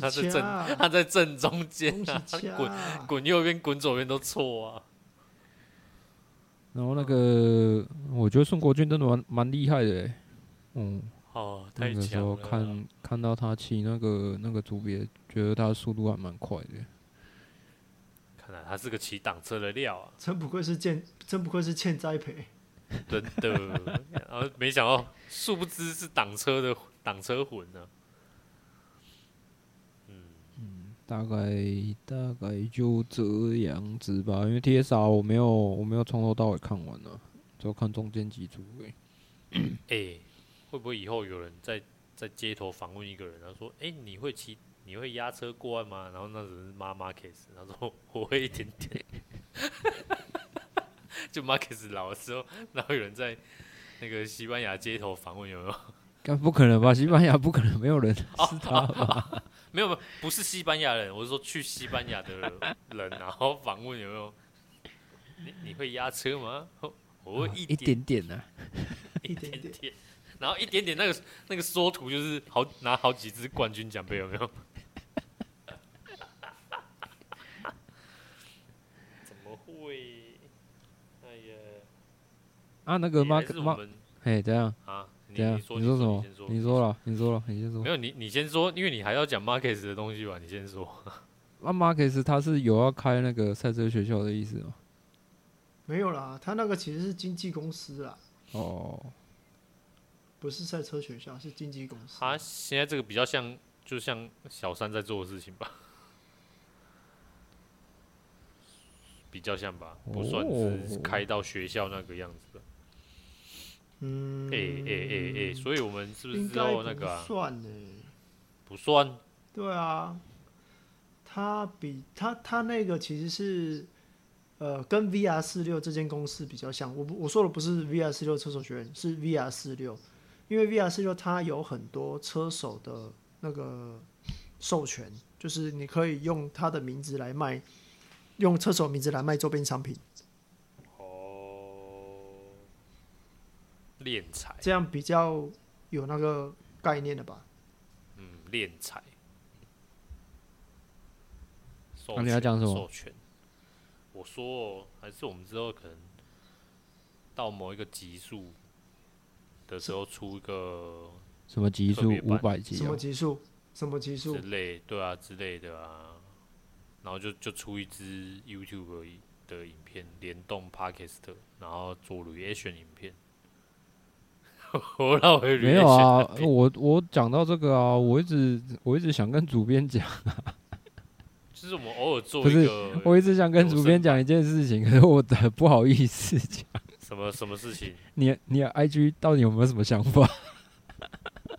[0.00, 0.42] 他在正，
[0.76, 2.20] 他在正中间啊，
[2.58, 2.72] 滚
[3.06, 4.82] 滚右边滚左边都错啊。
[6.72, 10.14] 然后那个，我觉得宋国军真的蛮蛮厉害的欸，
[10.74, 11.94] 嗯，哦，太强了。
[11.94, 16.84] 那个时候看看到他骑那个那个组别，觉得他速度还蛮快的。
[18.36, 20.12] 看来他是个骑挡车的料啊！
[20.18, 22.46] 真不愧是欠，真不愧是欠栽培。
[23.08, 23.50] 真的，
[24.28, 27.88] 然后没想到，殊不知是挡车的挡车魂呢。
[31.04, 31.36] 大概
[32.06, 33.22] 大概就这
[33.64, 37.20] 样子吧，因为 TSR 我没有我没有从头到尾看完呢，
[37.58, 38.62] 就看中间几组。
[38.82, 38.94] 哎，
[39.88, 40.20] 欸，
[40.72, 41.82] 会不会以后有人在
[42.16, 44.56] 在街头访问一个人，他说：“哎，欸，你会骑
[44.86, 49.04] 你会压车过弯吗？”然后那人是妈妈 case，他说：“我会一点点。
[51.30, 53.36] ”就 Marcus 老的时候，然后有人在
[54.00, 55.74] 那个西班牙街头访问，有没有？
[56.22, 56.94] 该不可能吧？
[56.94, 58.24] 西班牙不可能没有人 是
[58.62, 59.42] 他吧？
[59.72, 64.34] 没有没有，不是西班牙人，我是说去西班牙的人，然后访问有没有？
[65.44, 66.66] 你你会压车吗？
[67.24, 68.44] 我会一点、点点呢、啊，
[69.22, 69.92] 一点点，
[70.42, 71.14] 然后一点点那个
[71.46, 74.40] 那个缩图就是好拿好几只冠军奖杯有没有？
[79.24, 80.34] 怎么会？
[81.22, 81.54] 哎呀，
[82.82, 83.78] 啊那个马马，
[84.24, 85.06] 哎怎样啊？
[85.32, 86.24] 怎样，你说什么？
[86.48, 87.80] 你说了，你说了，你先说。
[87.84, 90.40] 没有你，你先说，因为你还要讲 Marcus 的东西吧？
[90.42, 90.92] 你先说。
[91.62, 94.74] 那 Marcus 他是有要开那个赛车学校的意思吗？
[95.86, 98.18] 没有啦，他那个其实是经纪公司啦。
[98.50, 99.00] 哦，
[100.42, 102.18] 不是赛车学校，是经纪公司。
[102.18, 105.70] 他现在这个比较像，就像小三在做的事情吧，
[109.30, 110.44] 比较像吧，不算
[110.88, 112.60] 是开到学校那个样子的。
[114.00, 117.20] 嗯，哎哎哎哎，所以我们是不是知道那个、啊？
[117.20, 117.68] 不算呢，
[118.64, 119.16] 不算。
[119.54, 120.18] 对啊，
[121.24, 123.86] 他比他他那个其实是，
[124.58, 126.92] 呃，跟 VR 四六这间公司比较像。
[126.96, 129.96] 我不我说的不是 VR 四六车手学院，是 VR 四六，
[130.52, 133.10] 因为 VR 四六它有很多车手的
[133.40, 133.98] 那个
[134.60, 137.62] 授权，就是你可以用他的名字来卖，
[138.36, 139.96] 用车手名字来卖周边商品。
[140.98, 142.52] 哦
[144.00, 145.48] 敛财，这样比较
[145.88, 147.46] 有那个概念的吧？
[148.18, 149.02] 嗯，敛财。
[152.14, 152.74] 那你要讲什么？
[152.74, 153.10] 授权。
[154.12, 155.96] 我说，还是我们之后可能
[157.34, 158.52] 到某一个级数
[159.72, 161.10] 的时候出一个
[161.48, 162.12] 什么级数？
[162.24, 162.76] 五百级？
[162.76, 163.40] 什么级数？
[163.72, 164.36] 什么级数？
[164.36, 166.10] 之类，对啊，之类的啊。
[167.02, 169.06] 然后就就出一支 YouTube
[169.48, 173.14] 的影片，联动 Podcast，然后做 reaction 影片。
[175.62, 180.54] 没有啊，我我讲到这个啊，我一直我一直想跟主编讲啊，
[181.52, 186.64] 就是我们偶尔做一个，不是，我一直想跟主编讲一件事情，可是我很不好意思讲。
[187.12, 187.92] 什么什么事情？
[188.14, 190.26] 你你 IG 到底有没有什么想法？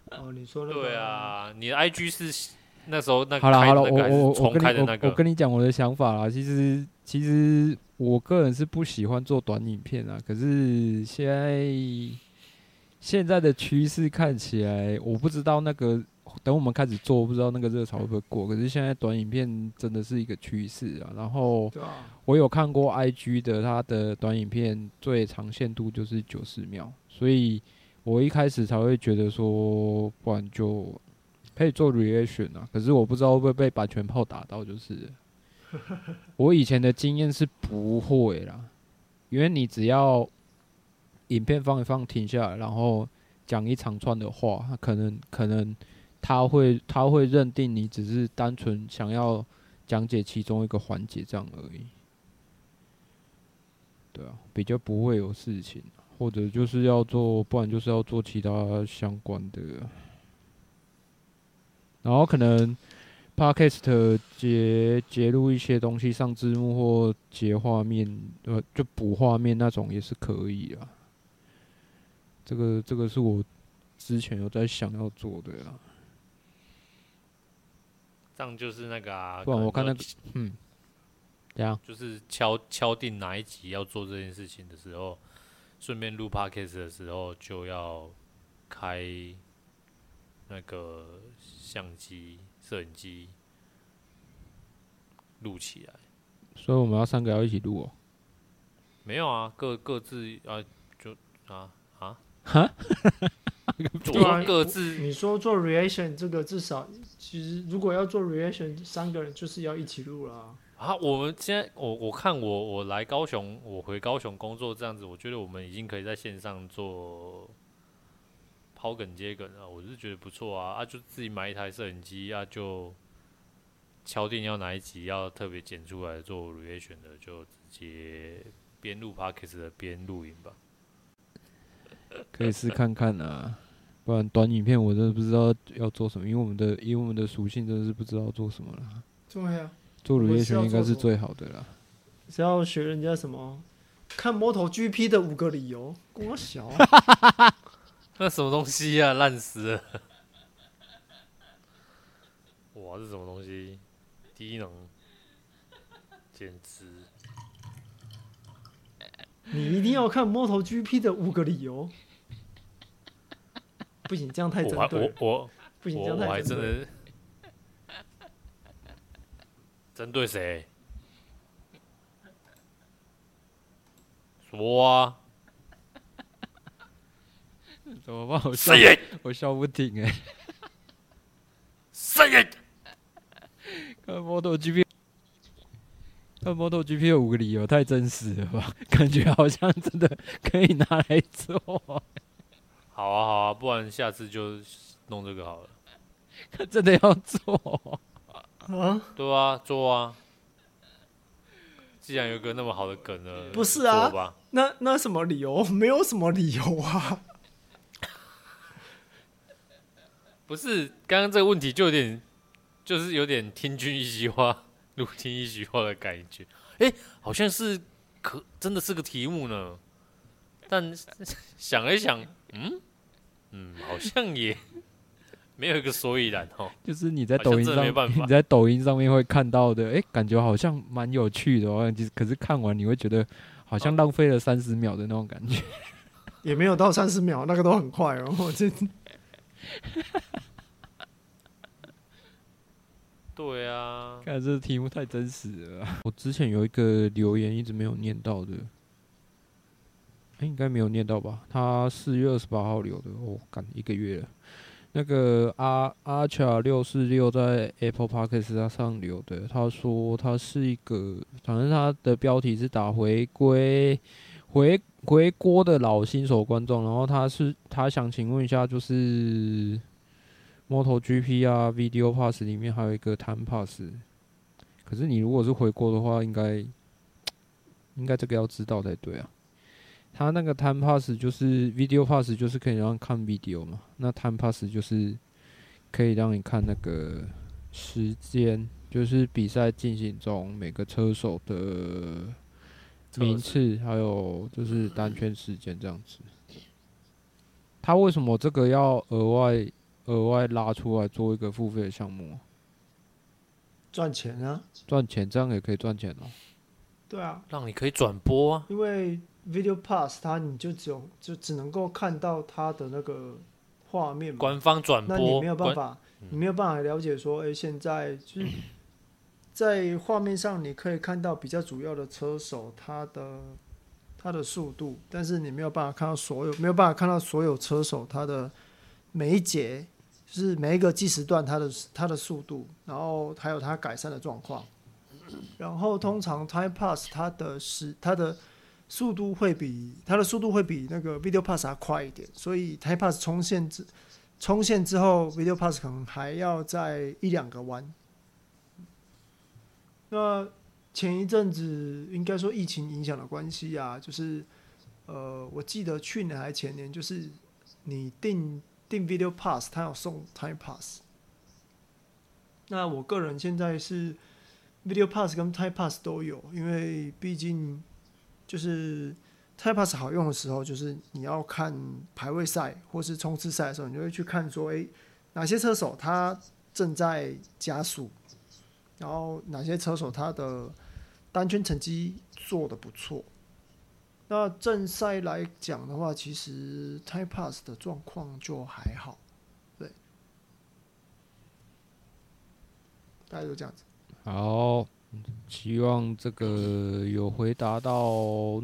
[0.17, 2.51] 哦，你说的对啊，你的 IG 是
[2.87, 6.29] 那时候那好了好了，我我我重开的那个，我跟你讲我的想法啦。
[6.29, 11.67] 其实其实我个人是不喜欢做短影片啊，可是现在。
[13.03, 16.01] 现在的趋势看起来，我不知道那个
[16.41, 18.47] 等我们开始做，不知道那个热潮会不会过。
[18.47, 21.11] 可是现在短影片真的是一个趋势啊。
[21.13, 21.69] 然后
[22.23, 27.61] 我有看过 IG 的，它的短影片最长限度就是九十秒，所以
[28.05, 30.89] 我一开始才会觉得说，不然就
[31.53, 32.65] 可以做 reaction 啊。
[32.71, 34.97] 可是我不知道会不会被版权炮打到，就是
[36.37, 38.57] 我以前的经验是不会啦，
[39.27, 40.25] 因为你只要。
[41.35, 43.07] 影片放一放，停下来，然后
[43.45, 45.75] 讲一长串的话，可能可能
[46.21, 49.45] 他会他会认定你只是单纯想要
[49.85, 51.87] 讲解其中一个环节这样而已。
[54.11, 55.81] 对啊，比较不会有事情，
[56.19, 59.61] 或者就是要做，不然就是要做其他相关的。
[62.03, 62.77] 然后可能
[63.35, 68.07] Podcast 截截录一些东西，上字幕或截画面，
[68.43, 70.87] 呃，就补画面那种也是可以啊。
[72.45, 73.43] 这个这个是我
[73.97, 75.79] 之前有在想要做的啊。
[78.35, 80.57] 这样就是那个啊，不然我看那个，嗯，
[81.55, 85.17] 这样就是敲敲定哪一集要做这件事情的时候，
[85.79, 88.09] 顺便录 Podcast 的时候就要
[88.69, 89.05] 开
[90.47, 91.21] 那个。
[91.39, 93.27] 相机、摄影机
[95.39, 95.93] 录起来，
[96.55, 97.91] 所以我们要三个要一起录哦。
[99.03, 100.63] 没有啊，各各自啊，
[100.99, 101.17] 就
[101.47, 101.73] 啊
[102.43, 102.73] 啊哈，
[104.03, 104.99] 做各自。
[104.99, 106.87] 你说做 reaction 这个至少，
[107.17, 110.95] 其实如果要做 reaction，三个人就是要一起录了啊。
[111.01, 117.49] 我们现在，我我看我我来高雄，我回高雄工作这样子，我觉得我们已经可以在线上做。
[118.75, 122.93] 抛梗接梗了，我是觉得不错啊啊，就自己买一台摄影机啊，就
[124.03, 128.45] 敲定要哪一集要特别剪出来做 reaction 的，就直接
[128.81, 130.51] 边录 podcast 的边录影吧。
[132.31, 133.55] 可以试看看啊，
[134.03, 139.03] 不然短影片我真的不知道要做什么，因为我们的因为我们的属性真的是不知道做什么了。
[139.31, 139.71] 对啊，
[140.03, 141.65] 做 reaction 应该是最好的啦。
[142.29, 143.61] 是要学人家什么？
[144.07, 146.69] 看 MotoGP 的五个理由，光小。
[148.19, 149.13] 那什么东西呀、啊？
[149.13, 149.83] 烂死了！
[152.75, 153.79] 哇，这什么东西？
[154.35, 154.69] 低能，
[156.31, 156.85] 简直！
[159.51, 161.89] 你一定要看 MotoGP 的五个理由。
[164.13, 165.11] 不行，这样太针对。
[165.19, 165.49] 我我
[165.81, 166.27] 不行，这样太针对。
[166.27, 166.87] 我还真的
[169.95, 170.67] 针对谁？
[174.51, 175.17] 说啊！
[178.05, 178.39] 怎么办？
[178.45, 178.75] 我笑，
[179.23, 180.13] 我笑不停哎、欸。
[181.91, 182.55] Say it！
[184.05, 184.85] 看 MotoGP，
[186.39, 188.75] 看 MotoGP 有五个理由，太真实了吧？
[188.91, 192.03] 感觉好像真的可以拿来做。
[192.93, 194.59] 好啊，好啊，不然下次就
[195.07, 195.69] 弄这个好了。
[196.69, 198.01] 真的要做
[198.67, 199.01] 啊？
[199.15, 200.15] 对啊，做啊。
[201.99, 204.33] 既然有个那么好的梗了，不是啊？
[204.51, 205.63] 那那什么理由？
[205.71, 207.21] 没有什么理由啊。
[210.45, 212.21] 不是，刚刚这个问题就有点，
[212.83, 214.65] 就是有点听君一席话，
[214.95, 216.45] 如听一席话的感觉。
[216.79, 217.79] 哎、欸，好像是
[218.21, 219.79] 可真的是个题目呢。
[220.67, 220.93] 但
[221.57, 222.79] 想了想，嗯
[223.51, 224.57] 嗯，好像也
[225.57, 226.71] 没有一个所以然哦。
[226.83, 231.93] 就是你在抖音上，你在抖音上面会看到的，哎、欸，感觉好像蛮有趣的哦。
[232.15, 233.25] 可是看完你会觉得
[233.65, 235.61] 好像浪费了三十秒的那种感觉。
[236.41, 238.35] 也没有到三十秒，那个都很快哦。
[238.39, 238.69] 我这。
[243.35, 245.87] 对啊，看这个题目太真实了。
[246.03, 248.51] 我之前有一个留言一直没有念到的，
[250.43, 251.41] 应该没有念到吧？
[251.49, 254.27] 他四月二十八号留的，哦，赶一个月了。
[254.91, 263.99] 那个阿阿卡六四六在 Apple Podcast 上留的，他说他是一个，反正他的标题是打回归
[264.47, 269.79] 回回锅的老新手观众，然后他是他想请问一下，就是。
[270.69, 273.81] MotoGP 啊，Video Pass 里面还有一个 Time Pass，
[274.85, 276.65] 可是你如果是回锅的话，应该
[277.95, 279.29] 应该这个要知道才对啊。
[280.13, 285.17] 他那个 Time Pass 就是 Video Pass，就是可以让你看 video 嘛，那 Time Pass 就是
[285.91, 287.23] 可以让你看那个
[287.71, 292.33] 时间，就是比赛进行中每个车手的
[293.17, 296.19] 名次，还有就是单圈时间这样子。
[297.81, 299.67] 他为什么这个要额外？
[300.07, 302.37] 额外拉出来做一个付费的项目，
[303.89, 304.61] 赚钱啊！
[304.85, 306.27] 赚钱，这样也可以赚钱哦。
[307.07, 308.65] 对啊，让你可以转播啊。
[308.67, 309.17] 因为
[309.49, 313.37] Video Pass 它你就只有就只能够看到它的那个
[313.89, 315.97] 画面嘛，官方转播，那你没有办法，
[316.29, 318.47] 你没有办法了解说，哎、欸，现在就是
[319.53, 323.39] 在画面上你可以看到比较主要的车手他的
[324.17, 328.51] 他的速度，但是你没有办法看到所有，没有办法看到所有车手他的
[329.11, 329.87] 每一节。
[330.25, 334.65] 就是每一个计时段他的他的速度，然后还有他改善的状况，
[335.59, 338.35] 然后通常 Time Pass 它的时它的
[338.95, 343.83] 速度会比它的速度会比那个 Video Pass 还快一点，所以 Type Pass 冲线之
[344.39, 347.91] 冲线之后，Video Pass 可能还要再一两个弯。
[350.09, 350.47] 那
[350.93, 354.45] 前一阵子应该说疫情影响的关系啊，就是
[355.07, 357.31] 呃，我记得去年还前年，就是
[357.85, 361.01] 你订订 Video Pass，它有送 Type Pass。
[362.67, 364.15] 那我个人现在是
[364.85, 367.81] Video Pass 跟 Type Pass 都有，因为毕竟
[368.53, 369.15] 就是
[369.57, 371.75] Type Pass 好用的时候，就是你要看
[372.13, 374.87] 排位赛或是冲刺赛的时候，你就会去看说，诶，
[375.33, 376.39] 哪些车手他
[376.71, 378.11] 正在加速，
[378.99, 380.71] 然后哪些车手他的
[381.31, 383.23] 单圈成绩做得不错。
[384.27, 389.17] 那正赛来讲的话，其实 Type Pass 的状况就还好。
[389.79, 389.91] 对
[393.27, 393.83] 大概就这样子。
[394.25, 394.87] 好，
[395.47, 398.61] 希望这个有回答到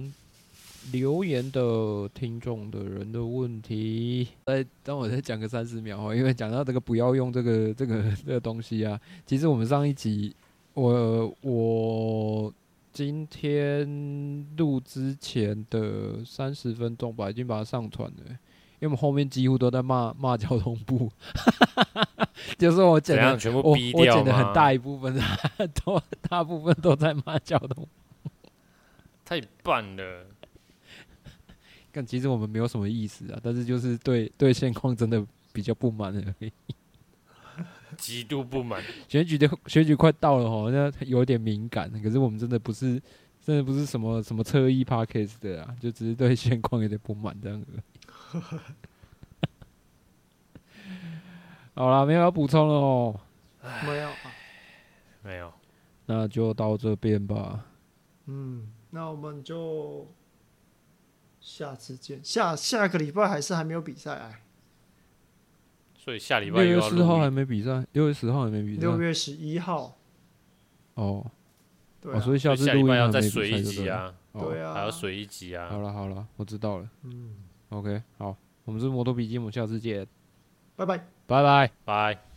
[0.91, 4.27] 留言的听众的人的问题。
[4.45, 8.99] 再等我再讲个三十秒， 因为讲到这个不要用这个这个这个东西啊。
[9.25, 10.35] 其实我们上一集，
[10.73, 12.53] 我我
[12.91, 18.39] 今天录之前的三十分钟吧，已经把它上传了。
[18.79, 21.11] 因为我们后面几乎都在骂骂交通部，
[22.57, 25.13] 就是我剪的全部逼掉，我剪的很大一部分，
[25.83, 27.85] 都大部分都在骂交通
[28.23, 28.29] 部，
[29.25, 30.25] 太棒了。
[31.91, 36.51] 但其实我们没有什么意思啊，但是就是对对现况真的比较不满而已，
[37.97, 38.81] 极度不满。
[39.09, 41.91] 选举的选举快到了，好像有点敏感。
[42.01, 43.01] 可是我们真的不是，
[43.43, 47.81] 真的不是什么什么侧翼 Podcast 的啊，就只是对现况有点不满这样而已。
[51.75, 53.19] 好了，没有要补充了哦。
[53.85, 54.09] 没有，
[55.23, 55.51] 没有，
[56.05, 57.65] 那就到这边吧。
[58.25, 60.07] 嗯，那我们就
[61.39, 62.23] 下次见。
[62.23, 64.41] 下下个礼拜还是还没有比赛哎。
[65.95, 68.81] 所以下礼拜六月四号还没比赛，六月十号还没比赛。
[68.81, 69.97] 六月十一号。
[70.95, 71.25] 哦。
[72.01, 72.21] 对、啊哦。
[72.21, 74.13] 所以下次录音要再水一集啊。
[74.33, 74.73] 对啊。
[74.73, 75.69] 还要水一集啊。
[75.69, 76.89] 好了好了，我知道了。
[77.03, 77.35] 嗯。
[77.69, 80.07] OK，好，我们是摩托笔记，我们下次见，
[80.75, 80.97] 拜拜，
[81.27, 82.28] 拜拜，拜。